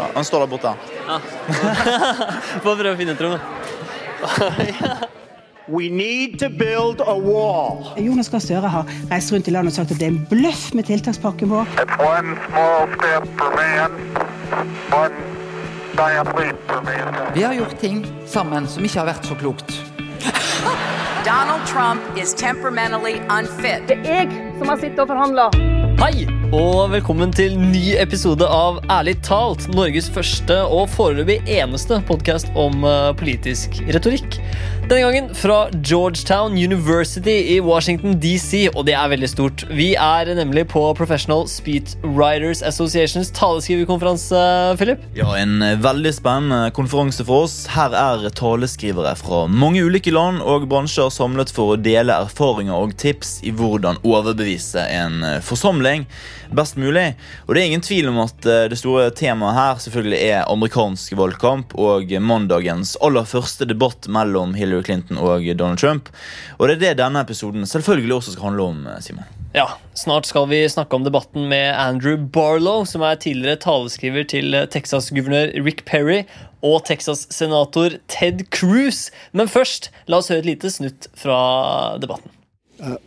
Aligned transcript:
Ja, 0.00 0.06
han 0.14 0.24
står 0.24 0.40
der 0.40 0.46
borte. 0.46 0.74
Ja. 1.06 1.18
Få 2.64 2.72
prøve 2.72 2.94
å 2.94 2.98
finne 2.98 3.16
Trond. 3.18 3.40
We 5.70 5.88
need 5.88 6.38
to 6.40 6.48
build 6.48 7.00
a 7.00 7.14
wall. 7.14 7.92
Jonas 7.96 8.28
Gahr 8.28 8.40
Støre 8.42 8.68
har 8.68 8.88
reist 9.10 9.30
rundt 9.32 9.46
i 9.46 9.52
landet 9.54 9.70
og 9.70 9.76
sagt 9.76 9.92
at 9.94 10.00
det 10.00 10.08
er 10.08 10.14
en 10.16 10.24
bløff 10.30 10.72
med 10.74 10.88
tiltakspakken 10.88 11.52
vår. 11.52 11.68
Man. 12.00 12.32
Vi 17.34 17.42
har 17.42 17.54
gjort 17.54 17.78
ting 17.78 18.02
sammen 18.26 18.66
som 18.66 18.84
ikke 18.88 19.02
har 19.02 19.12
vært 19.12 19.30
så 19.30 19.38
klokt. 19.38 19.76
Donald 21.28 21.62
Trump 21.68 22.18
is 22.18 22.34
temperamentally 22.34 23.20
unfit. 23.28 23.86
Det 23.86 24.00
er 24.02 24.24
jeg 24.24 24.54
som 24.58 24.72
har 24.72 24.80
sittet 24.80 25.06
og 25.06 25.60
Hei, 26.00 26.39
og 26.50 26.90
velkommen 26.90 27.30
til 27.30 27.52
ny 27.54 27.92
episode 28.00 28.42
av 28.42 28.80
Ærlig 28.90 29.12
talt, 29.22 29.68
Norges 29.70 30.08
første 30.10 30.56
og 30.66 30.88
foreløpig 30.90 31.36
eneste 31.46 32.00
podkast 32.08 32.50
om 32.58 32.82
eh, 32.82 33.10
politisk 33.18 33.78
retorikk. 33.86 34.40
Denne 34.90 35.04
gangen 35.04 35.34
fra 35.34 35.68
Georgetown 35.70 36.52
University 36.52 37.54
i 37.54 37.60
Washington 37.60 38.16
DC, 38.18 38.64
og 38.74 38.88
det 38.88 38.96
er 38.98 39.12
veldig 39.12 39.28
stort. 39.30 39.62
Vi 39.70 39.92
er 39.94 40.26
nemlig 40.34 40.64
på 40.72 40.80
Professional 40.98 41.44
Speed 41.46 41.92
Writers 42.02 42.58
Associations 42.66 43.30
taleskriverkonferanse, 43.30 44.40
Philip. 44.80 45.04
Ja, 45.14 45.28
En 45.38 45.62
eh, 45.62 45.76
veldig 45.78 46.10
spennende 46.16 46.72
konferanse 46.74 47.22
for 47.28 47.44
oss. 47.44 47.54
Her 47.70 47.94
er 47.94 48.26
taleskrivere 48.34 49.14
fra 49.20 49.44
mange 49.46 49.84
ulike 49.86 50.10
land 50.10 50.42
og 50.42 50.66
bransjer 50.72 51.14
samlet 51.14 51.54
for 51.54 51.76
å 51.76 51.78
dele 51.78 52.18
erfaringer 52.26 52.74
og 52.74 52.98
tips 52.98 53.36
i 53.46 53.54
hvordan 53.54 54.02
overbevise 54.02 54.88
en 54.90 55.22
eh, 55.22 55.38
forsamling 55.38 56.08
best 56.50 56.74
mulig. 56.82 57.12
Og 57.46 57.54
det 57.54 57.62
er 57.62 57.70
ingen 57.70 57.86
tvil 57.86 58.10
om 58.10 58.18
at 58.24 58.42
eh, 58.42 58.66
det 58.74 58.80
store 58.82 59.06
temaet 59.14 59.54
her 59.54 59.78
selvfølgelig 59.86 60.20
er 60.34 60.50
amerikansk 60.50 61.14
valgkamp 61.22 61.78
og 61.78 62.10
mandagens 62.26 62.96
aller 62.98 63.30
første 63.36 63.70
debatt 63.70 64.10
mellom 64.10 64.58
Hillary 64.58 64.79
Clinton 64.86 65.18
og 65.18 65.44
Donald 65.58 65.78
Trump. 65.78 66.08
Og 66.58 66.68
det 66.68 66.76
er 66.76 66.80
det 66.80 66.96
denne 67.02 67.20
episoden 67.20 67.66
selvfølgelig 67.66 68.14
også 68.14 68.32
skal 68.32 68.50
handle 68.50 68.62
om, 68.62 68.86
eh, 68.86 69.00
Simon. 69.00 69.24
Ja, 69.54 69.66
Snart 69.94 70.26
skal 70.26 70.46
vi 70.48 70.68
snakke 70.68 70.94
om 70.94 71.04
debatten 71.04 71.48
med 71.48 71.74
Andrew 71.74 72.16
Barlow, 72.16 72.84
som 72.84 73.02
er 73.02 73.18
tidligere 73.18 73.58
taleskriver 73.58 74.24
til 74.30 74.54
Texas-guvernør 74.70 75.56
Rick 75.64 75.84
Perry 75.84 76.22
og 76.62 76.84
Texas-senator 76.86 77.98
Ted 78.08 78.46
Cruz. 78.50 79.10
Men 79.32 79.48
først, 79.48 79.90
la 80.06 80.20
oss 80.20 80.30
høre 80.30 80.44
et 80.44 80.50
lite 80.52 80.70
snutt 80.70 81.08
fra 81.18 81.98
debatten. 81.98 82.30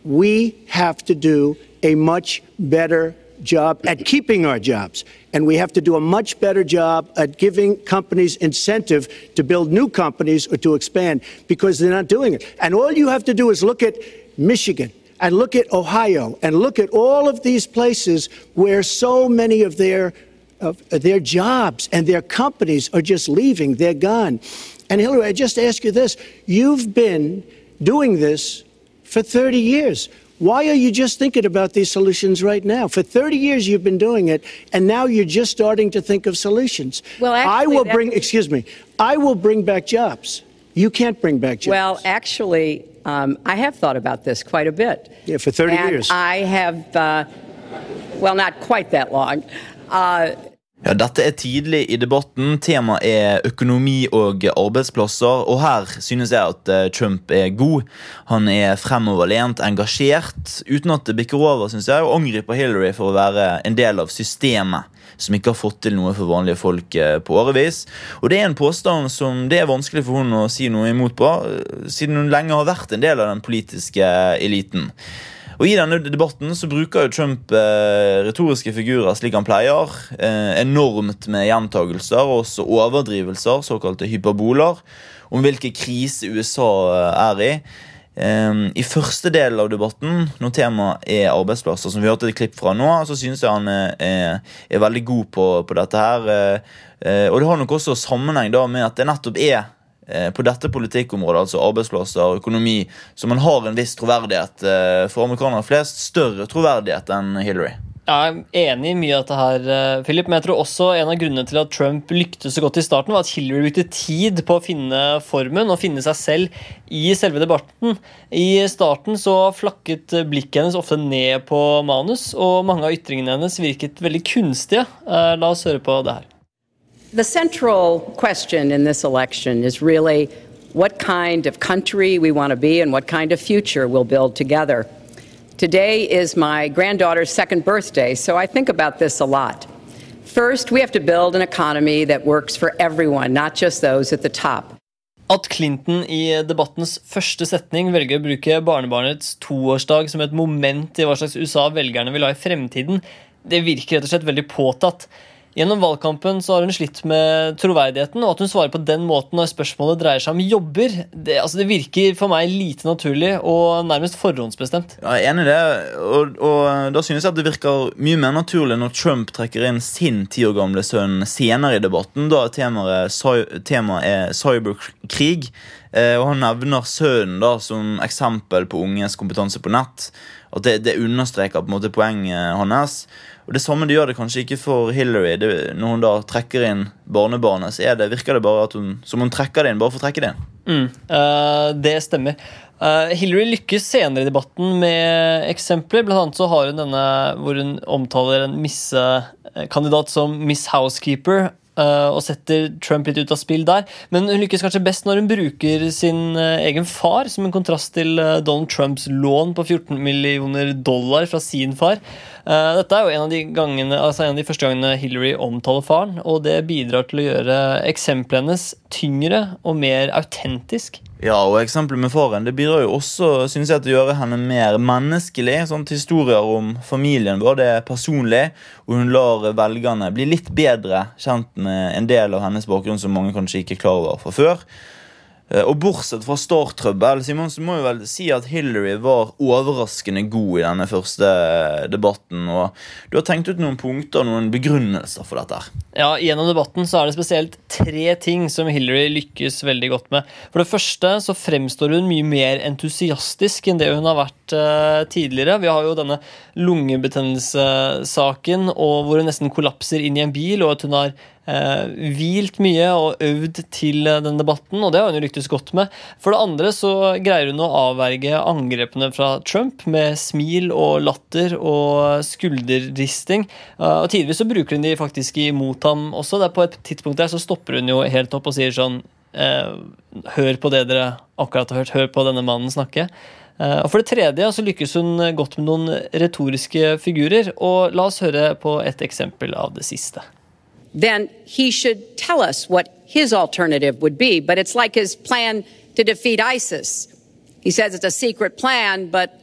We 0.04 0.52
have 0.68 1.00
to 1.06 1.14
do 1.14 1.56
a 1.82 1.94
much 1.94 2.42
better 2.58 3.14
job 3.44 3.80
at 3.86 4.04
keeping 4.04 4.46
our 4.46 4.58
jobs. 4.58 5.04
And 5.32 5.46
we 5.46 5.56
have 5.56 5.72
to 5.74 5.80
do 5.80 5.96
a 5.96 6.00
much 6.00 6.40
better 6.40 6.64
job 6.64 7.10
at 7.16 7.38
giving 7.38 7.76
companies 7.84 8.36
incentive 8.36 9.08
to 9.34 9.44
build 9.44 9.70
new 9.70 9.88
companies 9.88 10.52
or 10.52 10.56
to 10.58 10.74
expand 10.74 11.22
because 11.46 11.78
they're 11.78 11.90
not 11.90 12.08
doing 12.08 12.34
it. 12.34 12.44
And 12.60 12.74
all 12.74 12.92
you 12.92 13.08
have 13.08 13.24
to 13.24 13.34
do 13.34 13.50
is 13.50 13.62
look 13.62 13.82
at 13.82 13.96
Michigan 14.38 14.90
and 15.20 15.36
look 15.36 15.54
at 15.54 15.72
Ohio 15.72 16.38
and 16.42 16.56
look 16.56 16.78
at 16.78 16.90
all 16.90 17.28
of 17.28 17.42
these 17.42 17.66
places 17.66 18.28
where 18.54 18.82
so 18.82 19.28
many 19.28 19.62
of 19.62 19.76
their 19.76 20.12
of 20.60 20.88
their 20.88 21.20
jobs 21.20 21.88
and 21.92 22.06
their 22.06 22.22
companies 22.22 22.88
are 22.94 23.02
just 23.02 23.28
leaving, 23.28 23.74
they're 23.74 23.92
gone. 23.92 24.40
And 24.88 25.00
Hillary, 25.00 25.26
I 25.26 25.32
just 25.32 25.58
ask 25.58 25.84
you 25.84 25.92
this. 25.92 26.16
You've 26.46 26.94
been 26.94 27.44
doing 27.82 28.20
this 28.20 28.64
for 29.04 29.22
30 29.22 29.58
years. 29.58 30.08
Why 30.38 30.68
are 30.68 30.74
you 30.74 30.90
just 30.90 31.18
thinking 31.18 31.46
about 31.46 31.74
these 31.74 31.90
solutions 31.90 32.42
right 32.42 32.64
now? 32.64 32.88
For 32.88 33.02
30 33.02 33.36
years 33.36 33.68
you've 33.68 33.84
been 33.84 33.98
doing 33.98 34.28
it, 34.28 34.44
and 34.72 34.86
now 34.86 35.06
you're 35.06 35.24
just 35.24 35.52
starting 35.52 35.90
to 35.92 36.00
think 36.02 36.26
of 36.26 36.36
solutions. 36.36 37.02
Well, 37.20 37.32
I 37.32 37.66
will 37.66 37.84
bring, 37.84 38.12
excuse 38.12 38.50
me, 38.50 38.64
I 38.98 39.16
will 39.16 39.36
bring 39.36 39.62
back 39.62 39.86
jobs. 39.86 40.42
You 40.74 40.90
can't 40.90 41.20
bring 41.20 41.38
back 41.38 41.60
jobs. 41.60 41.70
Well, 41.70 42.00
actually, 42.04 42.84
um, 43.04 43.38
I 43.46 43.54
have 43.54 43.76
thought 43.76 43.96
about 43.96 44.24
this 44.24 44.42
quite 44.42 44.66
a 44.66 44.72
bit. 44.72 45.12
yeah, 45.24 45.36
for 45.36 45.52
30 45.52 45.76
and 45.76 45.90
years. 45.90 46.10
I 46.10 46.38
have, 46.38 46.96
uh, 46.96 47.24
well, 48.16 48.34
not 48.34 48.58
quite 48.60 48.90
that 48.90 49.12
long. 49.12 49.44
Uh, 49.88 50.34
Ja, 50.84 50.92
Dette 50.92 51.22
er 51.24 51.32
tidlig 51.32 51.86
i 51.88 51.96
debatten. 51.96 52.58
Temaet 52.60 53.06
er 53.08 53.46
økonomi 53.48 54.02
og 54.12 54.42
arbeidsplasser. 54.50 55.46
Og 55.48 55.62
her 55.62 55.88
synes 56.04 56.34
jeg 56.34 56.44
at 56.44 56.68
eh, 56.68 56.90
Trump 56.92 57.32
er 57.32 57.54
god. 57.56 57.86
Han 58.28 58.50
er 58.52 58.76
fremoverlent, 58.76 59.62
engasjert, 59.64 60.58
uten 60.68 60.92
at 60.92 61.08
det 61.08 61.16
bikker 61.22 61.40
over, 61.40 61.72
synes 61.72 61.88
jeg, 61.88 62.04
og 62.04 62.18
angriper 62.18 62.60
Hillary 62.60 62.92
for 62.92 63.08
å 63.08 63.16
være 63.16 63.48
en 63.64 63.80
del 63.80 64.04
av 64.04 64.12
systemet. 64.12 64.92
Som 65.16 65.38
ikke 65.38 65.54
har 65.54 65.60
fått 65.62 65.80
til 65.86 65.96
noe 65.96 66.12
for 66.12 66.28
vanlige 66.28 66.60
folk 66.60 67.00
eh, 67.00 67.16
på 67.24 67.40
årevis. 67.40 67.86
Og 68.20 68.28
det 68.28 68.42
er 68.42 68.50
en 68.50 68.58
påstand 68.58 69.08
som 69.14 69.46
det 69.48 69.62
er 69.62 69.70
vanskelig 69.72 70.04
for 70.04 70.20
hun 70.20 70.36
å 70.36 70.48
si 70.52 70.68
noe 70.68 70.92
imot 70.92 71.16
på, 71.16 71.36
eh, 71.48 71.86
siden 71.88 72.20
hun 72.20 72.32
lenge 72.34 72.60
har 72.60 72.68
vært 72.68 72.92
en 72.92 73.08
del 73.08 73.24
av 73.24 73.32
den 73.32 73.40
politiske 73.46 74.04
eliten. 74.36 74.90
Og 75.58 75.66
I 75.68 75.76
denne 75.78 76.00
debatten 76.02 76.52
så 76.58 76.68
bruker 76.70 77.06
jo 77.06 77.14
Trump 77.14 77.54
eh, 77.54 78.24
retoriske 78.26 78.72
figurer 78.74 79.14
slik 79.18 79.36
han 79.36 79.46
pleier. 79.46 79.90
Eh, 80.18 80.52
enormt 80.64 81.28
med 81.30 81.46
gjentagelser 81.46 82.22
og 82.22 82.42
også 82.42 82.66
overdrivelser, 82.66 83.62
såkalte 83.66 84.08
hyperboler, 84.10 84.80
om 85.34 85.44
hvilken 85.44 85.74
krise 85.76 86.30
USA 86.34 86.70
eh, 86.94 87.20
er 87.28 87.44
i. 87.44 87.52
Eh, 88.14 88.64
I 88.74 88.86
første 88.86 89.30
del 89.34 89.62
av 89.62 89.70
debatten, 89.70 90.26
når 90.42 90.56
temaet 90.58 91.06
er 91.10 91.30
arbeidsplasser, 91.32 91.94
som 91.94 92.02
vi 92.02 92.10
hørte 92.10 92.30
et 92.30 92.38
klipp 92.38 92.58
fra 92.58 92.74
nå, 92.74 92.90
så 93.06 93.18
synes 93.18 93.42
jeg 93.44 93.54
han 93.54 93.70
er, 93.70 93.94
er, 94.02 94.58
er 94.70 94.82
veldig 94.82 95.04
god 95.06 95.30
på, 95.38 95.48
på 95.68 95.78
dette 95.78 96.02
her. 96.02 96.28
Eh, 96.34 96.76
eh, 97.06 97.28
og 97.30 97.38
det 97.38 97.50
har 97.52 97.62
nok 97.62 97.78
også 97.78 97.98
sammenheng 97.98 98.50
da 98.54 98.66
med 98.70 98.86
at 98.88 98.98
det 98.98 99.06
nettopp 99.10 99.38
er 99.38 99.58
eh, 99.62 99.73
på 100.36 100.44
dette 100.46 100.70
politikkområdet, 100.72 101.46
altså 101.46 101.62
arbeidsplasser, 101.64 102.38
økonomi, 102.40 102.84
så 103.14 103.30
man 103.30 103.42
har 103.44 103.66
en 103.66 103.78
viss 103.78 103.96
troverdighet 103.98 104.66
eh, 104.68 105.06
for 105.12 105.26
amerikanere 105.26 105.64
flest. 105.66 106.02
Større 106.04 106.48
troverdighet 106.50 107.12
enn 107.14 107.36
Hillary. 107.44 107.74
Jeg 108.04 108.42
er 108.52 108.66
enig 108.74 108.90
i 108.92 108.96
mye 109.00 109.14
av 109.16 109.22
dette 109.22 109.36
her, 109.38 109.62
eh, 109.72 110.02
Philip, 110.04 110.26
men 110.28 110.36
jeg 110.36 110.44
tror 110.44 110.58
også 110.60 110.90
en 110.92 111.08
av 111.08 111.16
grunnene 111.16 111.48
til 111.48 111.60
at 111.62 111.70
Trump 111.72 112.12
lyktes 112.12 112.52
så 112.52 112.60
godt 112.60 112.76
i 112.76 112.84
starten, 112.84 113.14
var 113.16 113.24
at 113.24 113.30
Hillary 113.32 113.64
brukte 113.64 113.86
tid 113.88 114.42
på 114.44 114.58
å 114.58 114.64
finne 114.64 115.00
formen 115.24 115.72
og 115.72 115.80
finne 115.80 116.04
seg 116.04 116.18
selv 116.18 116.66
i 116.92 117.06
selve 117.16 117.40
debatten. 117.40 117.96
I 118.28 118.60
starten 118.68 119.16
så 119.16 119.38
flakket 119.56 120.18
blikket 120.28 120.60
hennes 120.60 120.76
ofte 120.76 121.00
ned 121.00 121.48
på 121.48 121.62
manus, 121.88 122.34
og 122.36 122.66
mange 122.68 122.84
av 122.84 122.92
ytringene 122.92 123.38
hennes 123.38 123.56
virket 123.56 124.04
veldig 124.04 124.24
kunstige. 124.34 124.84
Eh, 125.08 125.32
La 125.40 125.54
oss 125.56 125.64
høre 125.64 125.80
på 125.80 126.02
det 126.04 126.18
her. 126.20 126.33
The 127.14 127.22
central 127.22 128.00
question 128.16 128.72
in 128.72 128.82
this 128.82 129.04
election 129.04 129.62
is 129.62 129.80
really 129.80 130.26
what 130.72 130.98
kind 130.98 131.46
of 131.46 131.60
country 131.60 132.18
we 132.18 132.32
want 132.32 132.50
to 132.50 132.56
be 132.56 132.80
and 132.80 132.90
what 132.90 133.06
kind 133.06 133.30
of 133.30 133.40
future 133.40 133.86
we'll 133.86 134.04
build 134.04 134.34
together. 134.34 134.84
Today 135.56 136.10
is 136.10 136.36
my 136.36 136.66
granddaughter's 136.66 137.30
second 137.30 137.64
birthday, 137.64 138.16
so 138.16 138.36
I 138.36 138.46
think 138.46 138.68
about 138.68 138.98
this 138.98 139.20
a 139.20 139.24
lot. 139.24 139.64
First, 140.24 140.72
we 140.72 140.80
have 140.80 140.90
to 140.90 140.98
build 140.98 141.36
an 141.36 141.42
economy 141.42 142.04
that 142.04 142.26
works 142.26 142.56
for 142.56 142.74
everyone, 142.80 143.32
not 143.32 143.54
just 143.54 143.80
those 143.80 144.12
at 144.12 144.22
the 144.22 144.28
top. 144.28 144.74
At 145.30 145.48
Clinton 145.48 146.02
i 146.10 146.42
debattens 146.42 146.98
første 147.06 147.46
setning 147.46 147.92
velger 147.94 148.18
å 148.18 148.24
bruke 148.26 148.58
barnebarnets 148.66 149.36
toårsdag 149.40 150.10
som 150.10 150.20
et 150.20 150.34
moment 150.34 150.98
i 150.98 151.06
hva 151.06 151.14
slags 151.16 151.38
USA 151.38 151.68
velgerne 151.70 152.12
vil 152.12 152.26
ha 152.26 152.32
i 152.34 152.36
fremtiden, 152.36 152.98
det 153.46 153.62
virker 153.62 154.00
rett 154.00 154.08
og 154.08 154.10
slett 154.10 154.26
veldig 154.26 154.46
påtatt. 154.50 155.06
Gjennom 155.54 155.78
valgkampen 155.78 156.40
så 156.42 156.56
har 156.56 156.64
hun 156.66 156.74
slitt 156.74 156.98
med 157.06 157.60
troverdigheten, 157.62 158.24
og 158.26 158.34
at 158.34 158.40
hun 158.42 158.50
svarer 158.50 158.72
på 158.74 158.80
den 158.82 159.04
måten 159.06 159.38
når 159.38 159.52
spørsmålet 159.52 160.00
dreier 160.00 160.22
seg 160.24 160.34
om 160.34 160.42
jobber, 160.42 160.96
det, 161.14 161.36
altså 161.38 161.60
det 161.60 161.68
virker 161.70 162.16
for 162.18 162.32
meg 162.32 162.50
lite 162.50 162.88
naturlig 162.88 163.36
og 163.38 163.86
nærmest 163.86 164.18
forhåndsbestemt. 164.18 164.96
Ja, 164.98 165.14
jeg 165.14 165.28
er 165.28 165.30
enig 165.30 165.44
i 165.46 165.50
det, 165.52 165.60
og, 166.02 166.34
og 166.42 166.96
da 166.96 167.04
synes 167.06 167.22
jeg 167.22 167.30
at 167.30 167.38
det 167.38 167.46
virker 167.46 167.94
mye 167.94 168.18
mer 168.18 168.34
naturlig 168.34 168.80
når 168.82 168.96
Trump 168.98 169.30
trekker 169.36 169.68
inn 169.68 169.78
sin 169.84 170.24
ti 170.26 170.42
år 170.48 170.56
gamle 170.58 170.82
sønn 170.82 171.22
senere 171.28 171.78
i 171.78 171.84
debatten, 171.84 172.26
da 172.32 172.48
temaet, 172.50 173.14
temaet 173.68 174.10
er 174.10 174.34
cyberkrig. 174.34 175.52
Eh, 175.94 176.16
og 176.18 176.32
han 176.32 176.42
nevner 176.42 176.82
sønnen 176.88 177.38
da 177.38 177.52
som 177.62 178.00
eksempel 178.02 178.66
på 178.66 178.82
unges 178.82 179.14
kompetanse 179.20 179.62
på 179.62 179.70
nett. 179.70 180.08
At 180.54 180.66
det, 180.66 180.80
det 180.86 180.98
understreker 180.98 181.62
på 181.62 181.70
en 181.70 181.76
måte 181.76 181.92
poenget 181.94 182.58
hans. 182.58 183.04
Og 183.44 183.52
Det 183.52 183.60
samme 183.60 183.86
de 183.88 183.96
gjør 183.96 184.10
det 184.10 184.16
kanskje 184.16 184.44
ikke 184.44 184.58
for 184.60 184.92
Hillary. 184.94 185.34
Det, 185.40 185.48
når 185.76 185.94
hun 185.94 186.04
da 186.04 186.12
trekker 186.28 186.64
inn 186.64 186.84
barnebarnet, 187.04 187.76
så 187.76 187.94
det, 187.98 188.08
virker 188.12 188.38
det 188.38 188.44
bare 188.44 188.68
hun, 188.72 188.94
som 189.04 189.20
hun 189.20 189.32
trekker 189.32 189.66
det 189.66 189.74
inn 189.74 189.82
bare 189.82 189.92
for 189.92 190.00
å 190.00 190.04
trekke 190.06 190.24
det 190.24 190.30
inn. 190.32 190.46
Mm, 190.64 190.86
uh, 191.12 191.68
det 191.76 191.98
stemmer. 192.06 192.38
Uh, 192.80 193.12
Hillary 193.12 193.44
lykkes 193.52 193.84
senere 193.92 194.24
i 194.24 194.30
debatten 194.30 194.78
med 194.80 195.44
eksempler. 195.50 196.06
Blant 196.06 196.22
annet 196.22 196.40
så 196.40 196.48
har 196.50 196.70
hun 196.70 196.80
denne 196.80 197.04
hvor 197.40 197.60
hun 197.60 197.76
omtaler 197.84 198.46
en 198.46 198.56
missekandidat 198.64 200.12
som 200.12 200.38
Miss 200.48 200.66
Housekeeper. 200.72 201.52
Eh, 201.80 202.08
og 202.10 202.22
setter 202.24 202.70
Trump 202.84 203.08
litt 203.08 203.20
ut 203.20 203.32
av 203.34 203.40
spill 203.40 203.66
der. 203.68 203.86
Men 204.14 204.28
hun 204.30 204.42
lykkes 204.42 204.64
kanskje 204.64 204.82
best 204.84 205.08
når 205.08 205.22
hun 205.22 205.30
bruker 205.30 205.86
sin 205.94 206.38
eh, 206.40 206.66
egen 206.68 206.86
far 206.88 207.30
som 207.32 207.46
en 207.46 207.54
kontrast 207.54 207.94
til 207.96 208.18
eh, 208.22 208.40
Donald 208.44 208.70
Trumps 208.72 209.08
lån 209.10 209.56
på 209.58 209.66
14 209.66 209.98
millioner 209.98 210.74
dollar 210.74 211.28
fra 211.30 211.42
sin 211.42 211.76
far. 211.78 212.02
Dette 212.44 212.92
er 212.92 213.06
jo 213.06 213.12
en 213.14 213.22
av 213.24 213.30
de, 213.32 213.38
gangene, 213.56 213.96
altså 213.96 214.26
en 214.26 214.34
av 214.34 214.36
de 214.36 214.42
første 214.44 214.68
gangene 214.68 214.98
Hillary 215.00 215.30
omtaler 215.40 215.84
faren, 215.86 216.18
og 216.28 216.42
det 216.44 216.58
bidrar 216.68 217.06
til 217.08 217.22
å 217.22 217.24
gjøre 217.24 217.56
eksempelet 217.88 218.42
hennes 218.42 218.66
tyngre 218.92 219.40
og 219.64 219.78
mer 219.80 220.12
autentisk. 220.12 221.00
Ja, 221.24 221.38
og 221.48 221.54
eksempelet 221.56 222.02
med 222.02 222.10
faren 222.12 222.44
det 222.44 222.52
bidrar 222.52 222.82
jo 222.82 222.98
også 222.98 223.46
synes 223.48 223.70
jeg, 223.72 223.80
til 223.80 223.94
å 223.94 223.96
gjøre 224.02 224.16
henne 224.18 224.36
mer 224.36 224.76
menneskelig. 224.76 225.54
sånn 225.70 225.86
historier 225.88 226.44
om 226.44 226.74
familien 226.84 227.40
vår 227.40 227.56
det 227.56 227.68
er 227.78 227.86
personlig, 227.88 228.42
og 228.84 228.98
hun 228.98 229.12
lar 229.14 229.46
velgerne 229.56 230.10
bli 230.12 230.26
litt 230.28 230.50
bedre 230.52 231.06
kjent 231.16 231.48
med 231.56 231.96
en 231.96 232.10
del 232.10 232.36
av 232.36 232.44
hennes 232.44 232.68
bakgrunn 232.68 233.00
som 233.00 233.16
mange 233.16 233.32
kanskje 233.32 233.62
ikke 233.62 233.78
er 233.78 233.80
klar 233.86 234.02
over 234.02 234.20
fra 234.20 234.34
før. 234.36 234.66
Eh, 235.52 235.60
Og 235.60 235.76
bortsett 235.76 236.24
fra 236.24 236.36
starttrøbbel 236.40 237.20
Simon, 237.24 237.50
så 237.52 237.60
må 237.60 237.74
vi 237.76 237.82
vel 237.84 237.98
si 238.08 238.30
at 238.32 238.46
Hillary 238.48 238.94
var 239.02 239.34
overraskende 239.38 240.22
god 240.32 240.58
i 240.58 240.62
denne 240.64 240.86
første 240.88 241.28
debatten. 241.92 242.48
og 242.48 242.72
Du 243.10 243.18
har 243.18 243.22
tenkt 243.28 243.48
ut 243.52 243.58
noen 243.60 243.76
punkter 243.76 244.20
og 244.22 244.26
noen 244.30 244.48
begrunnelser 244.54 245.24
for 245.28 245.36
dette. 245.42 245.54
her. 245.54 245.64
Ja, 245.94 246.16
Gjennom 246.16 246.46
debatten 246.48 246.86
så 246.88 246.98
er 247.02 247.06
det 247.10 247.14
spesielt 247.18 247.58
tre 247.68 248.14
ting 248.16 248.48
som 248.48 248.66
Hillary 248.72 249.10
lykkes 249.12 249.60
veldig 249.68 249.90
godt 249.92 250.08
med. 250.10 250.22
For 250.50 250.58
det 250.64 250.70
første 250.70 251.20
så 251.20 251.34
fremstår 251.36 251.90
hun 251.92 252.08
mye 252.08 252.24
mer 252.24 252.58
entusiastisk 252.64 253.68
enn 253.68 253.78
det 253.78 253.92
hun 253.94 254.04
har 254.08 254.16
vært 254.24 254.52
eh, 254.56 255.04
tidligere. 255.12 255.60
Vi 255.60 255.68
har 255.68 255.82
jo 255.84 255.94
denne 255.98 256.18
lungebetennelsessaken 256.56 258.70
hvor 258.74 259.18
hun 259.20 259.26
nesten 259.28 259.50
kollapser 259.52 260.00
inn 260.00 260.16
i 260.16 260.24
en 260.24 260.32
bil, 260.34 260.62
og 260.64 260.72
at 260.76 260.82
hun 260.86 260.92
har 260.96 261.12
eh, 261.12 261.14
hvilt 261.46 262.56
mye 262.64 262.86
og 262.96 263.20
øvd 263.24 263.58
til 263.74 264.06
eh, 264.08 264.20
den 264.24 264.38
debatten, 264.40 264.80
og 264.80 264.92
det 264.94 265.02
har 265.02 265.10
hun 265.10 265.18
jo 265.18 265.24
lyktes 265.26 265.48
godt 265.52 265.74
med. 265.76 265.92
For 266.22 266.32
det 266.32 266.40
andre 266.40 266.70
så 266.72 266.92
greier 267.24 267.50
hun 267.52 267.60
å 267.60 267.68
avverge 267.90 268.38
angrepene 268.40 269.10
fra 269.12 269.34
Trump 269.44 269.84
med 269.90 270.16
smil 270.20 270.70
og 270.72 271.02
latter 271.04 271.56
og 271.58 272.24
skulderristing. 272.24 273.44
Eh, 273.78 273.98
og 274.04 274.08
tidvis 274.14 274.40
så 274.40 274.48
bruker 274.48 274.78
hun 274.78 274.86
de 274.86 274.94
faktisk 274.96 275.36
imot 275.44 275.84
ham 275.84 276.12
også. 276.16 276.40
Det 276.40 276.48
er 276.48 276.56
på 276.56 276.64
et 276.64 276.78
tidspunkt 276.88 277.20
der 277.20 277.32
så 277.32 277.40
stopper 277.42 277.80
hun 277.80 277.92
jo 277.92 278.00
helt 278.08 278.34
opp 278.36 278.48
og 278.48 278.56
sier 278.56 278.72
sånn 278.74 279.02
eh, 279.36 279.74
Hør 280.36 280.56
på 280.62 280.70
det 280.70 280.84
dere 280.86 281.16
akkurat 281.42 281.72
har 281.74 281.82
hørt. 281.82 281.94
Hør 281.96 282.12
på 282.14 282.24
denne 282.28 282.44
mannen 282.46 282.70
snakke. 282.70 283.08
Eh, 283.58 283.80
Og 283.82 283.90
For 283.90 284.00
det 284.00 284.08
tredje 284.12 284.48
så 284.54 284.64
lykkes 284.64 284.94
hun 284.96 285.18
godt 285.36 285.58
med 285.58 285.68
noen 285.68 285.98
retoriske 286.14 286.94
figurer. 287.02 287.52
og 287.58 287.92
La 287.98 288.08
oss 288.08 288.22
høre 288.24 288.54
på 288.54 288.78
et 288.86 289.02
eksempel 289.04 289.52
av 289.58 289.74
det 289.74 289.84
siste. 289.84 290.22
Then 290.94 291.28
he 291.44 291.70
should 291.70 292.16
tell 292.16 292.40
us 292.40 292.68
what 292.68 292.88
his 293.04 293.32
alternative 293.32 294.00
would 294.00 294.16
be. 294.16 294.40
But 294.40 294.58
it's 294.58 294.74
like 294.74 294.94
his 294.94 295.16
plan 295.16 295.64
to 295.96 296.04
defeat 296.04 296.40
ISIS. 296.40 297.08
He 297.60 297.70
says 297.70 297.94
it's 297.94 298.04
a 298.04 298.10
secret 298.10 298.58
plan, 298.58 299.10
but 299.10 299.40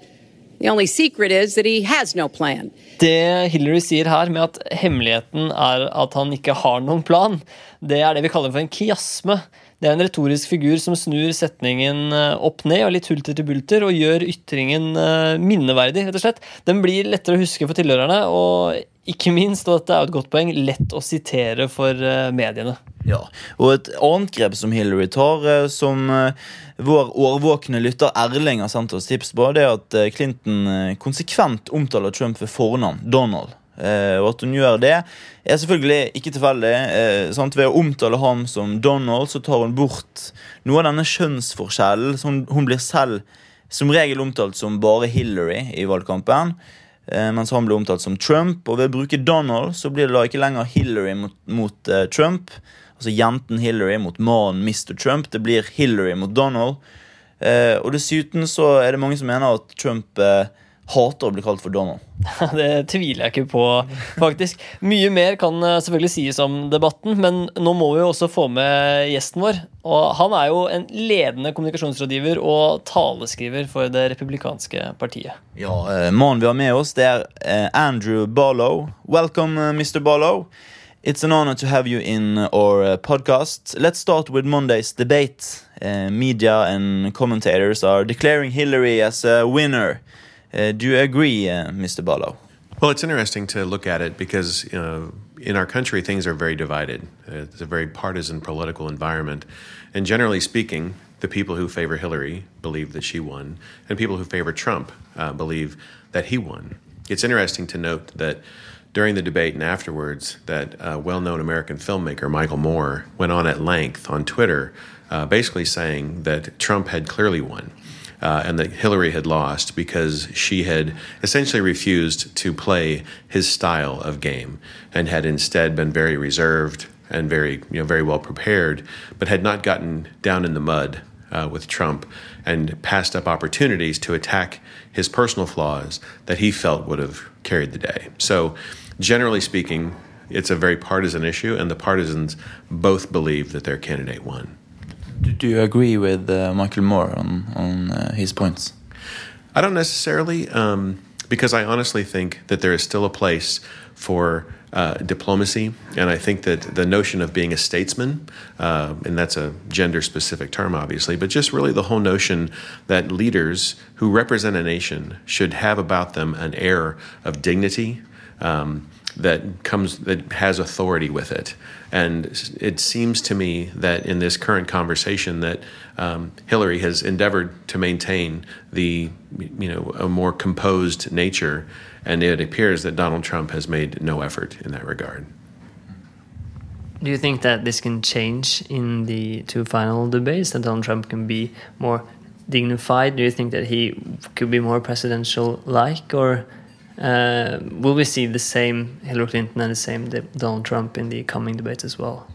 the 0.59 0.69
only 0.69 0.85
secret 0.85 1.31
is 1.31 1.55
that 1.55 1.65
he 1.65 1.81
has 1.81 2.15
no 2.15 2.29
plan. 2.29 2.71
Det 3.01 3.49
Hillary 3.49 3.81
sier 3.81 4.05
her 4.05 4.29
med 4.29 4.43
at 4.43 4.59
hemmeligheten 4.77 5.49
er 5.49 5.87
at 5.89 6.13
han 6.13 6.33
ikke 6.35 6.53
har 6.53 6.83
noen 6.85 7.01
plan, 7.03 7.39
det 7.81 8.03
er 8.05 8.13
det 8.13 8.21
vi 8.27 8.29
kaller 8.29 8.53
for 8.53 8.61
en 8.61 8.69
kiasme. 8.69 9.39
Det 9.81 9.89
er 9.89 9.95
en 9.97 10.03
retorisk 10.05 10.51
figur 10.51 10.77
som 10.77 10.93
snur 10.93 11.31
setningen 11.33 12.13
eh, 12.13 12.35
opp 12.37 12.61
ned 12.69 12.83
og 12.85 12.91
litt 12.93 13.07
hulter 13.09 13.33
til 13.33 13.47
bulter 13.47 13.81
og 13.87 13.95
gjør 13.97 14.21
ytringen 14.29 14.91
eh, 14.93 15.41
minneverdig. 15.41 16.03
rett 16.05 16.19
og 16.19 16.21
slett. 16.21 16.43
Den 16.69 16.83
blir 16.85 17.09
lettere 17.09 17.39
å 17.39 17.41
huske 17.41 17.65
for 17.65 17.73
tilhørerne, 17.73 18.19
og 18.29 18.77
ikke 19.09 19.31
minst, 19.33 19.65
og 19.65 19.79
dette 19.79 19.95
er 19.95 20.03
jo 20.03 20.09
et 20.09 20.13
godt 20.13 20.29
poeng, 20.33 20.51
lett 20.67 20.93
å 20.93 21.01
sitere 21.01 21.65
for 21.71 21.97
eh, 21.97 22.29
mediene. 22.35 22.75
Ja, 23.07 23.23
og 23.57 23.71
Et 23.73 23.87
annet 23.97 24.33
grep 24.35 24.57
som 24.59 24.73
Hillary 24.75 25.07
tar, 25.09 25.45
eh, 25.49 25.65
som 25.73 26.05
eh, 26.13 26.37
vår 26.77 27.09
årvåkne 27.17 27.81
lytter 27.81 28.13
Erling 28.13 28.61
har 28.61 28.69
sendt 28.69 28.93
oss 28.93 29.09
tips 29.09 29.33
på, 29.33 29.47
det 29.57 29.65
er 29.65 29.73
at 29.73 29.97
Clinton 30.13 30.93
konsekvent 31.01 31.73
omtaler 31.73 32.13
Trump 32.13 32.37
ved 32.41 32.51
fornavn, 32.53 33.01
Donald. 33.09 33.57
Og 33.81 34.25
at 34.27 34.43
hun 34.43 34.51
gjør 34.53 34.75
det, 34.77 34.93
er 35.41 35.57
selvfølgelig 35.57 36.11
ikke 36.19 36.33
tilfeldig. 36.35 36.73
Ved 37.33 37.63
å 37.63 37.77
omtale 37.79 38.19
ham 38.21 38.43
som 38.49 38.75
Donald, 38.83 39.31
så 39.31 39.39
tar 39.41 39.63
hun 39.63 39.73
bort 39.73 40.27
noe 40.69 40.81
av 40.83 40.89
denne 40.91 41.05
kjønnsforskjellen. 41.07 42.19
Hun 42.51 42.67
blir 42.67 42.81
selv 42.83 43.23
som 43.71 43.89
regel 43.93 44.21
omtalt 44.21 44.59
som 44.59 44.77
bare 44.83 45.09
Hillary 45.09 45.71
i 45.79 45.87
valgkampen. 45.89 46.53
Eh, 47.11 47.31
mens 47.35 47.51
han 47.51 47.67
ble 47.67 47.75
omtalt 47.75 48.03
som 48.03 48.15
Trump. 48.17 48.67
Og 48.69 48.79
ved 48.79 48.91
å 48.91 48.95
bruke 48.95 49.19
Donald 49.19 49.75
så 49.75 49.91
blir 49.91 50.07
det 50.07 50.15
da 50.15 50.23
ikke 50.27 50.41
lenger 50.41 50.69
Hillary 50.71 51.15
mot, 51.25 51.35
mot 51.51 51.91
uh, 51.91 52.05
Trump. 52.13 52.53
Altså 52.95 53.11
jenten 53.11 53.59
Hillary 53.59 53.97
mot 53.99 54.19
mannen 54.21 54.63
Mr. 54.63 54.95
Trump. 54.95 55.27
Det 55.33 55.41
blir 55.43 55.67
Hillary 55.75 56.15
mot 56.15 56.31
Donald. 56.37 56.79
Uh, 57.41 57.81
og 57.81 57.91
dessuten 57.95 58.47
så 58.47 58.77
er 58.83 58.93
det 58.93 59.01
mange 59.01 59.19
som 59.19 59.27
mener 59.27 59.57
at 59.57 59.73
Trump 59.81 60.19
eh, 60.21 60.45
hater 60.91 61.29
å 61.29 61.35
bli 61.35 61.43
kalt 61.45 61.61
for 61.63 61.73
Donald. 61.73 62.01
Det 62.57 62.85
tviler 62.91 63.25
jeg 63.25 63.33
ikke 63.33 63.51
på, 63.53 63.65
faktisk. 64.19 64.61
Mye 64.85 65.11
mer 65.13 65.37
kan 65.41 65.61
eh, 65.63 65.79
selvfølgelig 65.83 66.11
sies 66.13 66.39
om 66.43 66.57
debatten, 66.73 67.17
men 67.21 67.43
nå 67.55 67.73
må 67.77 67.91
vi 67.95 68.01
jo 68.01 68.09
også 68.11 68.29
få 68.31 68.47
med 68.51 69.09
gjesten 69.11 69.43
vår. 69.43 69.61
Og 69.87 70.11
han 70.19 70.35
er 70.37 70.49
jo 70.51 70.65
en 70.69 70.87
ledende 70.91 71.53
kommunikasjonsrådgiver 71.57 72.41
og 72.41 72.83
taleskriver 72.89 73.69
for 73.71 73.91
det 73.93 74.09
republikanske 74.15 74.91
partiet. 75.01 75.39
Ja, 75.59 75.75
eh, 75.93 76.09
Mannen 76.11 76.43
vi 76.43 76.49
har 76.49 76.59
med 76.59 76.75
oss, 76.75 76.93
det 76.97 77.07
er 77.07 77.25
eh, 77.41 77.69
Andrew 77.73 78.27
Barlow. 78.27 78.89
Welcome, 79.07 79.71
Mr. 79.77 79.99
Barlow. 79.99 80.45
It's 81.03 81.23
an 81.23 81.31
honor 81.31 81.55
to 81.55 81.65
have 81.65 81.87
you 81.89 81.99
in 81.99 82.37
our 82.53 82.95
podcast. 82.97 83.75
Let's 83.79 83.97
start 83.97 84.29
with 84.29 84.45
Monday's 84.45 84.91
debate. 84.91 85.65
Media 86.11 86.59
and 86.69 87.11
commentators 87.15 87.83
are 87.83 88.05
declaring 88.05 88.51
Hillary 88.51 89.01
as 89.01 89.25
a 89.25 89.47
winner. 89.47 89.99
Uh, 90.53 90.71
do 90.73 90.87
you 90.87 90.97
agree, 90.97 91.49
uh, 91.49 91.71
Mr. 91.71 92.03
Barlow? 92.03 92.37
Well, 92.81 92.91
it's 92.91 93.03
interesting 93.03 93.47
to 93.47 93.63
look 93.63 93.87
at 93.87 94.01
it 94.01 94.17
because 94.17 94.65
you 94.65 94.77
know, 94.79 95.13
in 95.39 95.55
our 95.55 95.65
country 95.65 96.01
things 96.01 96.27
are 96.27 96.33
very 96.33 96.55
divided. 96.55 97.07
It's 97.27 97.61
a 97.61 97.65
very 97.65 97.87
partisan 97.87 98.41
political 98.41 98.89
environment. 98.89 99.45
And 99.93 100.05
generally 100.05 100.39
speaking, 100.39 100.95
the 101.21 101.27
people 101.27 101.55
who 101.55 101.69
favor 101.69 101.97
Hillary 101.97 102.45
believe 102.61 102.93
that 102.93 103.03
she 103.03 103.19
won, 103.19 103.57
and 103.87 103.97
people 103.97 104.17
who 104.17 104.23
favor 104.23 104.51
Trump 104.51 104.91
uh, 105.15 105.31
believe 105.31 105.77
that 106.11 106.25
he 106.25 106.37
won. 106.37 106.75
It's 107.09 107.23
interesting 107.23 107.67
to 107.67 107.77
note 107.77 108.07
that 108.17 108.39
during 108.93 109.15
the 109.15 109.21
debate 109.21 109.53
and 109.53 109.63
afterwards, 109.63 110.37
that 110.47 110.75
uh, 110.81 110.99
well-known 110.99 111.39
American 111.39 111.77
filmmaker 111.77 112.29
Michael 112.29 112.57
Moore 112.57 113.05
went 113.17 113.31
on 113.31 113.47
at 113.47 113.61
length 113.61 114.09
on 114.09 114.25
Twitter, 114.25 114.73
uh, 115.09 115.25
basically 115.25 115.63
saying 115.65 116.23
that 116.23 116.57
Trump 116.59 116.87
had 116.87 117.07
clearly 117.07 117.39
won 117.39 117.71
uh, 118.21 118.43
and 118.45 118.59
that 118.59 118.71
Hillary 118.71 119.11
had 119.11 119.25
lost 119.25 119.75
because 119.75 120.27
she 120.33 120.63
had 120.63 120.95
essentially 121.23 121.61
refused 121.61 122.35
to 122.37 122.53
play 122.53 123.03
his 123.27 123.49
style 123.49 123.99
of 124.01 124.19
game 124.19 124.59
and 124.93 125.07
had 125.07 125.25
instead 125.25 125.75
been 125.75 125.91
very 125.91 126.15
reserved 126.17 126.87
and 127.09 127.29
very, 127.29 127.55
you 127.71 127.79
know, 127.79 127.83
very 127.83 128.03
well 128.03 128.19
prepared, 128.19 128.87
but 129.19 129.27
had 129.27 129.43
not 129.43 129.63
gotten 129.63 130.07
down 130.21 130.45
in 130.45 130.53
the 130.53 130.59
mud 130.59 131.01
uh, 131.31 131.47
with 131.51 131.67
Trump 131.67 132.05
and 132.45 132.81
passed 132.81 133.15
up 133.15 133.27
opportunities 133.27 133.97
to 133.99 134.13
attack 134.13 134.59
his 134.91 135.09
personal 135.09 135.47
flaws 135.47 135.99
that 136.25 136.39
he 136.39 136.51
felt 136.51 136.87
would 136.87 136.99
have 136.99 137.29
carried 137.43 137.71
the 137.71 137.77
day. 137.77 138.09
So, 138.17 138.55
generally 138.99 139.41
speaking, 139.41 139.95
it's 140.29 140.49
a 140.49 140.55
very 140.55 140.77
partisan 140.77 141.23
issue, 141.23 141.55
and 141.55 141.69
the 141.69 141.75
partisans 141.75 142.37
both 142.69 143.11
believe 143.11 143.51
that 143.51 143.63
their 143.63 143.77
candidate 143.77 144.23
won. 144.23 144.57
Do, 145.21 145.31
do 145.31 145.47
you 145.47 145.61
agree 145.61 145.97
with 145.97 146.29
uh, 146.29 146.53
Michael 146.53 146.83
Moore 146.83 147.17
on, 147.17 147.45
on 147.55 147.91
uh, 147.91 148.13
his 148.13 148.33
points? 148.33 148.73
I 149.53 149.61
don't 149.61 149.75
necessarily, 149.75 150.49
um, 150.49 150.99
because 151.29 151.53
I 151.53 151.63
honestly 151.63 152.03
think 152.03 152.39
that 152.47 152.61
there 152.61 152.73
is 152.73 152.81
still 152.81 153.05
a 153.05 153.09
place 153.09 153.59
for 153.93 154.47
uh, 154.73 154.95
diplomacy, 154.95 155.73
and 155.95 156.09
I 156.09 156.17
think 156.17 156.43
that 156.43 156.61
the 156.61 156.85
notion 156.85 157.21
of 157.21 157.33
being 157.33 157.53
a 157.53 157.57
statesman, 157.57 158.29
uh, 158.57 158.95
and 159.05 159.17
that's 159.17 159.37
a 159.37 159.53
gender 159.67 160.01
specific 160.01 160.49
term, 160.51 160.73
obviously, 160.73 161.15
but 161.15 161.29
just 161.29 161.53
really 161.53 161.73
the 161.73 161.83
whole 161.83 161.99
notion 161.99 162.49
that 162.87 163.11
leaders 163.11 163.75
who 163.95 164.09
represent 164.09 164.55
a 164.55 164.63
nation 164.63 165.17
should 165.25 165.53
have 165.53 165.77
about 165.77 166.13
them 166.13 166.33
an 166.35 166.55
air 166.55 166.97
of 167.23 167.41
dignity. 167.41 168.01
Um, 168.39 168.87
that 169.17 169.63
comes 169.63 169.99
that 169.99 170.31
has 170.31 170.57
authority 170.57 171.09
with 171.09 171.31
it, 171.33 171.55
and 171.91 172.25
it 172.59 172.79
seems 172.79 173.21
to 173.21 173.35
me 173.35 173.65
that 173.75 174.05
in 174.05 174.19
this 174.19 174.37
current 174.37 174.67
conversation 174.67 175.41
that 175.41 175.59
um, 175.97 176.31
Hillary 176.47 176.79
has 176.79 177.01
endeavored 177.01 177.67
to 177.67 177.77
maintain 177.77 178.45
the 178.71 179.09
you 179.37 179.69
know 179.69 179.91
a 179.99 180.07
more 180.07 180.31
composed 180.31 181.11
nature, 181.11 181.67
and 182.05 182.23
it 182.23 182.39
appears 182.39 182.83
that 182.83 182.95
Donald 182.95 183.23
Trump 183.23 183.51
has 183.51 183.67
made 183.67 184.01
no 184.01 184.21
effort 184.21 184.59
in 184.61 184.71
that 184.71 184.85
regard. 184.85 185.25
Do 187.03 187.09
you 187.09 187.17
think 187.17 187.41
that 187.41 187.65
this 187.65 187.81
can 187.81 188.01
change 188.01 188.61
in 188.69 189.05
the 189.05 189.41
two 189.43 189.65
final 189.65 190.07
debates? 190.07 190.51
That 190.51 190.61
Donald 190.61 190.83
Trump 190.83 191.09
can 191.09 191.25
be 191.25 191.51
more 191.79 192.03
dignified? 192.47 193.15
Do 193.15 193.23
you 193.23 193.31
think 193.31 193.51
that 193.51 193.65
he 193.65 193.99
could 194.35 194.51
be 194.51 194.59
more 194.59 194.79
presidential 194.79 195.61
like, 195.65 196.13
or 196.13 196.45
Uh, 197.01 197.57
will 197.71 197.95
we 197.95 198.03
see 198.03 198.27
the 198.27 198.37
same 198.37 198.99
Hillary 199.03 199.25
Clinton 199.25 199.59
and 199.59 199.71
the 199.71 199.75
same 199.75 200.05
Donald 200.37 200.65
Trump 200.65 200.99
in 200.99 201.09
the 201.09 201.23
coming 201.23 201.57
debates 201.57 201.83
as 201.83 201.97
well? 201.97 202.27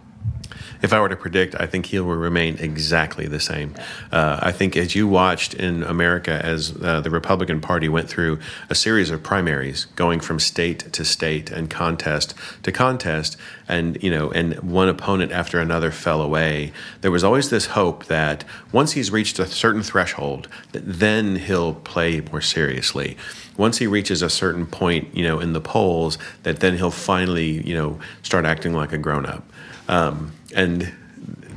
If 0.82 0.92
I 0.92 1.00
were 1.00 1.08
to 1.08 1.16
predict, 1.16 1.54
I 1.58 1.66
think 1.66 1.86
he 1.86 1.98
will 1.98 2.16
remain 2.16 2.56
exactly 2.58 3.26
the 3.26 3.40
same. 3.40 3.74
Uh, 4.12 4.38
I 4.42 4.52
think 4.52 4.76
as 4.76 4.94
you 4.94 5.08
watched 5.08 5.54
in 5.54 5.82
America, 5.82 6.40
as 6.44 6.76
uh, 6.82 7.00
the 7.00 7.10
Republican 7.10 7.60
Party 7.60 7.88
went 7.88 8.08
through 8.08 8.38
a 8.68 8.74
series 8.74 9.10
of 9.10 9.22
primaries, 9.22 9.86
going 9.96 10.20
from 10.20 10.38
state 10.38 10.92
to 10.92 11.04
state 11.04 11.50
and 11.50 11.70
contest 11.70 12.34
to 12.62 12.72
contest, 12.72 13.36
and 13.68 14.02
you 14.02 14.10
know, 14.10 14.30
and 14.30 14.54
one 14.60 14.88
opponent 14.88 15.32
after 15.32 15.60
another 15.60 15.90
fell 15.90 16.22
away. 16.22 16.72
There 17.00 17.10
was 17.10 17.24
always 17.24 17.50
this 17.50 17.66
hope 17.66 18.06
that 18.06 18.44
once 18.72 18.92
he's 18.92 19.10
reached 19.10 19.38
a 19.38 19.46
certain 19.46 19.82
threshold, 19.82 20.48
that 20.72 20.82
then 20.84 21.36
he'll 21.36 21.74
play 21.74 22.20
more 22.20 22.40
seriously 22.40 23.16
once 23.56 23.78
he 23.78 23.86
reaches 23.86 24.22
a 24.22 24.30
certain 24.30 24.66
point, 24.66 25.14
you 25.14 25.22
know, 25.22 25.40
in 25.40 25.52
the 25.52 25.60
polls, 25.60 26.18
that 26.42 26.60
then 26.60 26.76
he'll 26.76 26.90
finally, 26.90 27.66
you 27.66 27.74
know, 27.74 27.98
start 28.22 28.44
acting 28.44 28.72
like 28.72 28.92
a 28.92 28.98
grown 28.98 29.26
up. 29.26 29.44
Um, 29.88 30.32
and 30.54 30.92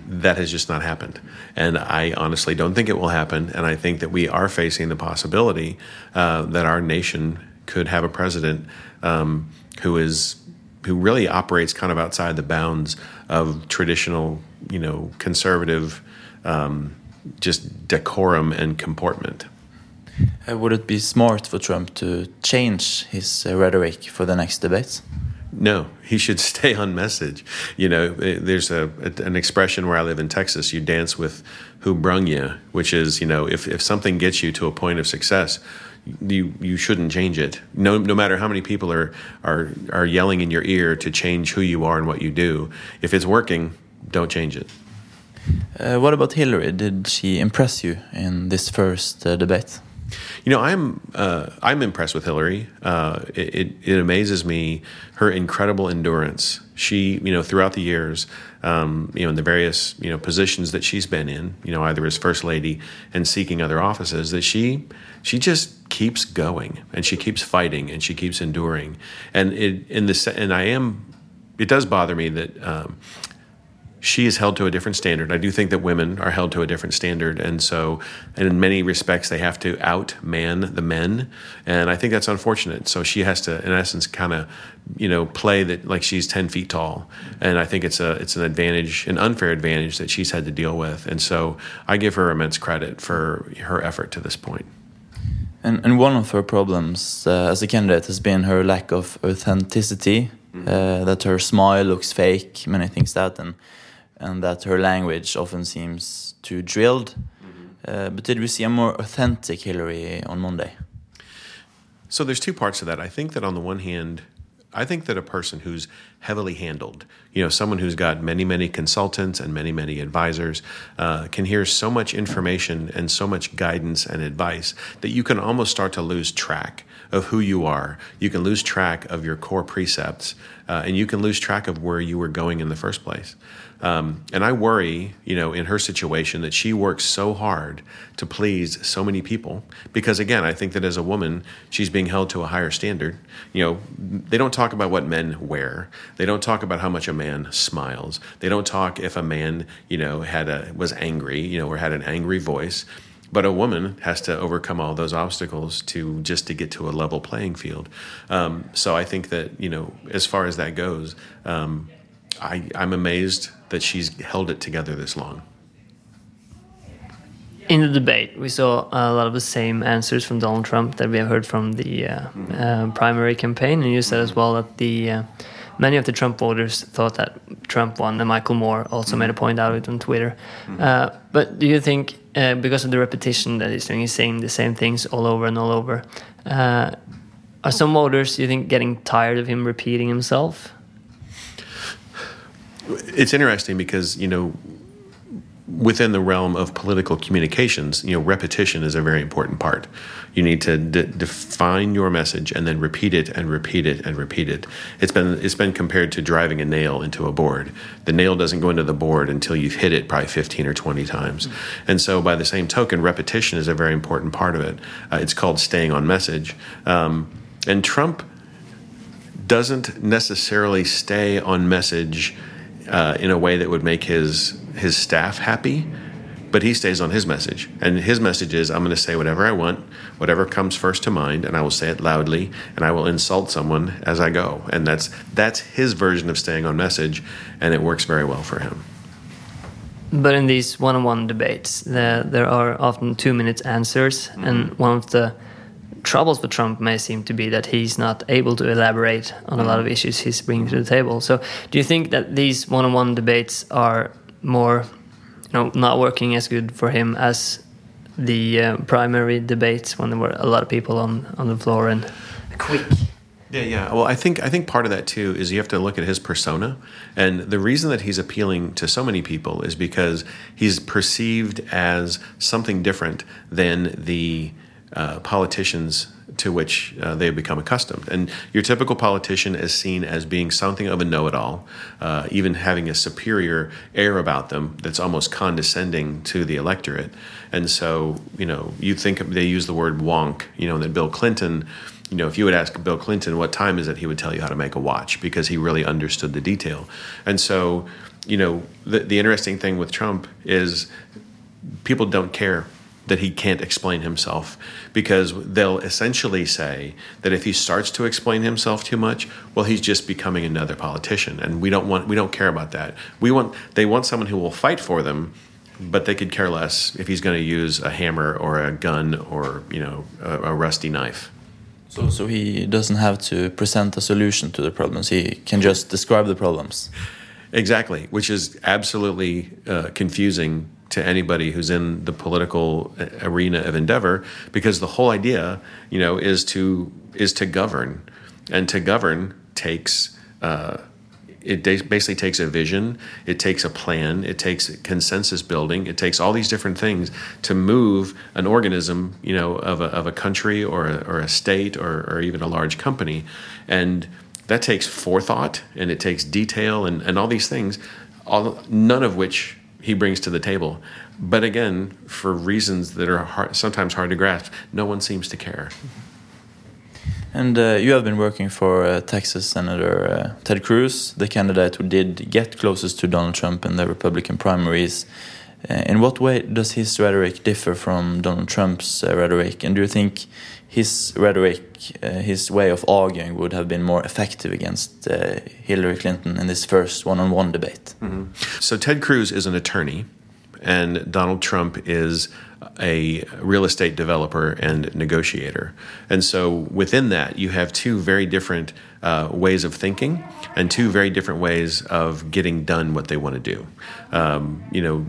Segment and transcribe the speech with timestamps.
[0.08, 1.20] that has just not happened.
[1.56, 3.52] And I honestly don't think it will happen.
[3.54, 5.78] And I think that we are facing the possibility
[6.16, 8.66] uh, that our nation could have a president
[9.04, 9.50] um,
[9.82, 10.36] who is
[10.86, 12.96] who really operates kind of outside the bounds
[13.28, 14.40] of traditional,
[14.72, 16.02] you know, conservative,
[16.46, 16.96] um,
[17.40, 19.46] just decorum and comportment.
[20.50, 24.60] Uh, would it be smart for Trump to change his uh, rhetoric for the next
[24.60, 25.02] debates?
[25.52, 27.44] No, he should stay on message.
[27.78, 30.74] You know, eh, there's a, an expression where I live in Texas.
[30.74, 31.44] You dance with
[31.80, 35.00] who brung you, which is you know, if if something gets you to a point
[35.00, 35.60] of success,
[36.22, 37.62] you you shouldn't change it.
[37.74, 39.14] No no matter how many people are
[39.44, 42.70] are are yelling in your ear to change who you are and what you do.
[43.02, 43.74] If it's working,
[44.10, 44.68] don't change it.
[45.80, 46.72] Uh, what about Hillary?
[46.72, 49.80] Did she impress you in this first uh, debate?
[50.46, 52.68] You know, I'm uh, I'm impressed with Hillary.
[52.82, 54.82] Uh, it, it, amazes me
[55.16, 56.60] her incredible endurance.
[56.76, 58.28] She, you know, throughout the years,
[58.64, 61.84] um, you know, in the various you know positions that she's been in, you know,
[61.84, 62.80] either as first lady
[63.14, 64.88] and seeking other offices, that she
[65.22, 68.98] she just keeps going and she keeps fighting and she keeps enduring.
[69.34, 71.06] And it in the and I am.
[71.58, 72.98] It does bother me that um,
[74.00, 75.32] she is held to a different standard.
[75.32, 78.00] I do think that women are held to a different standard, and so,
[78.36, 81.30] and in many respects, they have to outman the men,
[81.66, 82.88] and I think that's unfortunate.
[82.88, 84.50] So she has to, in essence, kind of,
[84.98, 87.10] you know, play that like she's ten feet tall,
[87.42, 90.52] and I think it's a it's an advantage, an unfair advantage that she's had to
[90.52, 94.66] deal with, and so I give her immense credit for her effort to this point.
[95.62, 99.18] And and one of her problems uh, as a candidate has been her lack of
[99.24, 100.32] authenticity.
[100.52, 101.00] Mm -hmm.
[101.00, 103.54] uh, that her smile looks fake, many things that, and
[104.20, 107.16] and that her language often seems too drilled.
[107.44, 107.68] Mm-hmm.
[107.88, 110.74] Uh, but did we see a more authentic Hillary on Monday?
[112.10, 113.00] So there's two parts to that.
[113.00, 114.24] I think that on the one hand,
[114.74, 115.88] I think that a person who's
[116.20, 120.62] heavily handled, you know, someone who's got many, many consultants and many, many advisors,
[120.98, 125.40] uh, can hear so much information and so much guidance and advice that you can
[125.40, 127.98] almost start to lose track of who you are.
[128.20, 130.36] You can lose track of your core precepts,
[130.68, 133.36] uh, and you can lose track of where you were going in the first place.
[133.82, 137.82] Um, and I worry, you know, in her situation that she works so hard
[138.18, 139.64] to please so many people
[139.94, 143.18] because, again, I think that as a woman, she's being held to a higher standard.
[143.54, 145.90] You know, they don't talk about what men wear.
[146.18, 148.20] They don't talk about how much a man smiles.
[148.42, 151.78] They don't talk if a man, you know, had a was angry, you know, or
[151.78, 152.86] had an angry voice.
[153.32, 156.92] But a woman has to overcome all those obstacles to just to get to a
[156.92, 157.88] level playing field.
[158.30, 161.90] Um, so I think that you know, as far as that goes, um,
[162.42, 165.42] I, I'm amazed that she's held it together this long.
[167.68, 171.08] In the debate, we saw a lot of the same answers from Donald Trump that
[171.08, 174.78] we have heard from the uh, uh, primary campaign, and you said as well that
[174.78, 175.24] the uh,
[175.78, 179.34] many of the Trump voters thought that Trump won, and Michael Moore also made a
[179.34, 180.36] point out of it on Twitter.
[180.80, 184.42] Uh, but do you think, uh, because of the repetition that he's doing, he's saying
[184.42, 186.04] the same things all over and all over,
[186.46, 186.92] uh,
[187.64, 190.74] are some voters, you think, getting tired of him repeating himself?
[192.90, 194.54] it's interesting because you know
[195.78, 199.88] within the realm of political communications, you know, repetition is a very important part.
[200.34, 204.18] You need to de- define your message and then repeat it and repeat it and
[204.18, 204.66] repeat it.
[205.00, 207.72] It's been it's been compared to driving a nail into a board.
[208.06, 211.06] The nail doesn't go into the board until you've hit it probably 15 or 20
[211.06, 211.48] times.
[211.48, 211.92] Mm-hmm.
[211.92, 214.80] And so, by the same token, repetition is a very important part of it.
[215.12, 216.56] Uh, it's called staying on message.
[216.86, 217.32] Um,
[217.68, 218.24] and Trump
[219.46, 222.36] doesn't necessarily stay on message
[222.88, 225.86] uh, in a way that would make his his staff happy.
[226.52, 229.46] But he stays on his message, and his message is: I'm going to say whatever
[229.46, 229.82] I want,
[230.18, 233.52] whatever comes first to mind, and I will say it loudly, and I will insult
[233.52, 234.64] someone as I go.
[234.74, 237.22] And that's that's his version of staying on message,
[237.62, 238.84] and it works very well for him.
[240.12, 244.48] But in these one-on-one debates, there, there are often two-minute answers, mm -hmm.
[244.48, 245.34] and one of the
[246.04, 249.64] troubles for Trump may seem to be that he's not able to elaborate on a
[249.64, 249.92] lot of mm.
[249.92, 251.22] issues he's bringing to the table.
[251.22, 251.38] So,
[251.72, 254.86] do you think that these one-on-one debates are more,
[255.44, 257.64] you know, not working as good for him as
[258.18, 261.90] the uh, primary debates when there were a lot of people on on the floor
[261.90, 262.12] and
[262.58, 262.86] quick.
[263.52, 263.94] Yeah, yeah.
[263.94, 266.04] Well, I think I think part of that too is you have to look at
[266.04, 266.78] his persona,
[267.16, 270.24] and the reason that he's appealing to so many people is because
[270.56, 274.52] he's perceived as something different than the
[274.94, 276.08] uh, politicians
[276.40, 278.08] to which uh, they have become accustomed.
[278.10, 281.68] And your typical politician is seen as being something of a know-it-all,
[282.02, 287.12] uh, even having a superior air about them that's almost condescending to the electorate.
[287.52, 290.44] And so, you know, you think they use the word wonk.
[290.58, 291.68] You know, that Bill Clinton
[292.10, 294.34] you know, if you would ask Bill Clinton what time is it, he would tell
[294.34, 296.90] you how to make a watch because he really understood the detail.
[297.24, 297.88] And so,
[298.26, 300.88] you know, the, the interesting thing with Trump is
[301.84, 302.66] people don't care
[303.10, 304.58] that he can't explain himself
[304.94, 309.82] because they'll essentially say that if he starts to explain himself too much well he's
[309.82, 313.54] just becoming another politician and we don't want we don't care about that we want
[313.76, 315.34] they want someone who will fight for them
[315.80, 319.16] but they could care less if he's going to use a hammer or a gun
[319.16, 321.32] or you know a, a rusty knife
[321.90, 325.10] So, so he doesn't have to present a solution to the problems.
[325.10, 326.92] He can just describe the problems.
[327.52, 334.24] Exactly, which is absolutely uh, confusing to anybody who's in the political arena of endeavor,
[334.52, 338.02] because the whole idea, you know, is to is to govern,
[338.52, 340.18] and to govern takes.
[340.42, 340.78] Uh,
[341.42, 346.20] it basically takes a vision, it takes a plan, it takes consensus building, it takes
[346.20, 347.12] all these different things
[347.44, 351.30] to move an organism, you know, of a, of a country or a, or a
[351.30, 353.24] state or, or even a large company,
[353.70, 354.08] and
[354.48, 357.80] that takes forethought and it takes detail and, and all these things,
[358.28, 359.59] all, none of which
[359.90, 360.72] he brings to the table.
[361.20, 365.38] But again, for reasons that are hard, sometimes hard to grasp, no one seems to
[365.38, 365.70] care.
[367.34, 371.76] And uh, you have been working for uh, Texas Senator uh, Ted Cruz, the candidate
[371.78, 375.06] who did get closest to Donald Trump in the Republican primaries.
[375.70, 379.64] Uh, in what way does his rhetoric differ from Donald Trump's uh, rhetoric?
[379.64, 380.14] And do you think
[380.70, 381.62] his rhetoric,
[382.04, 386.64] uh, his way of arguing, would have been more effective against Hillary Clinton in this
[386.64, 387.96] first one on one debate?
[388.02, 388.26] Mm -hmm.
[388.62, 390.06] So, Ted Cruz is an attorney,
[390.62, 392.30] and Donald Trump is
[392.80, 395.74] a real estate developer and negotiator.
[396.10, 400.24] And so within that, you have two very different uh, ways of thinking
[400.56, 403.68] and two very different ways of getting done what they want to do.
[404.12, 405.06] Um, you know,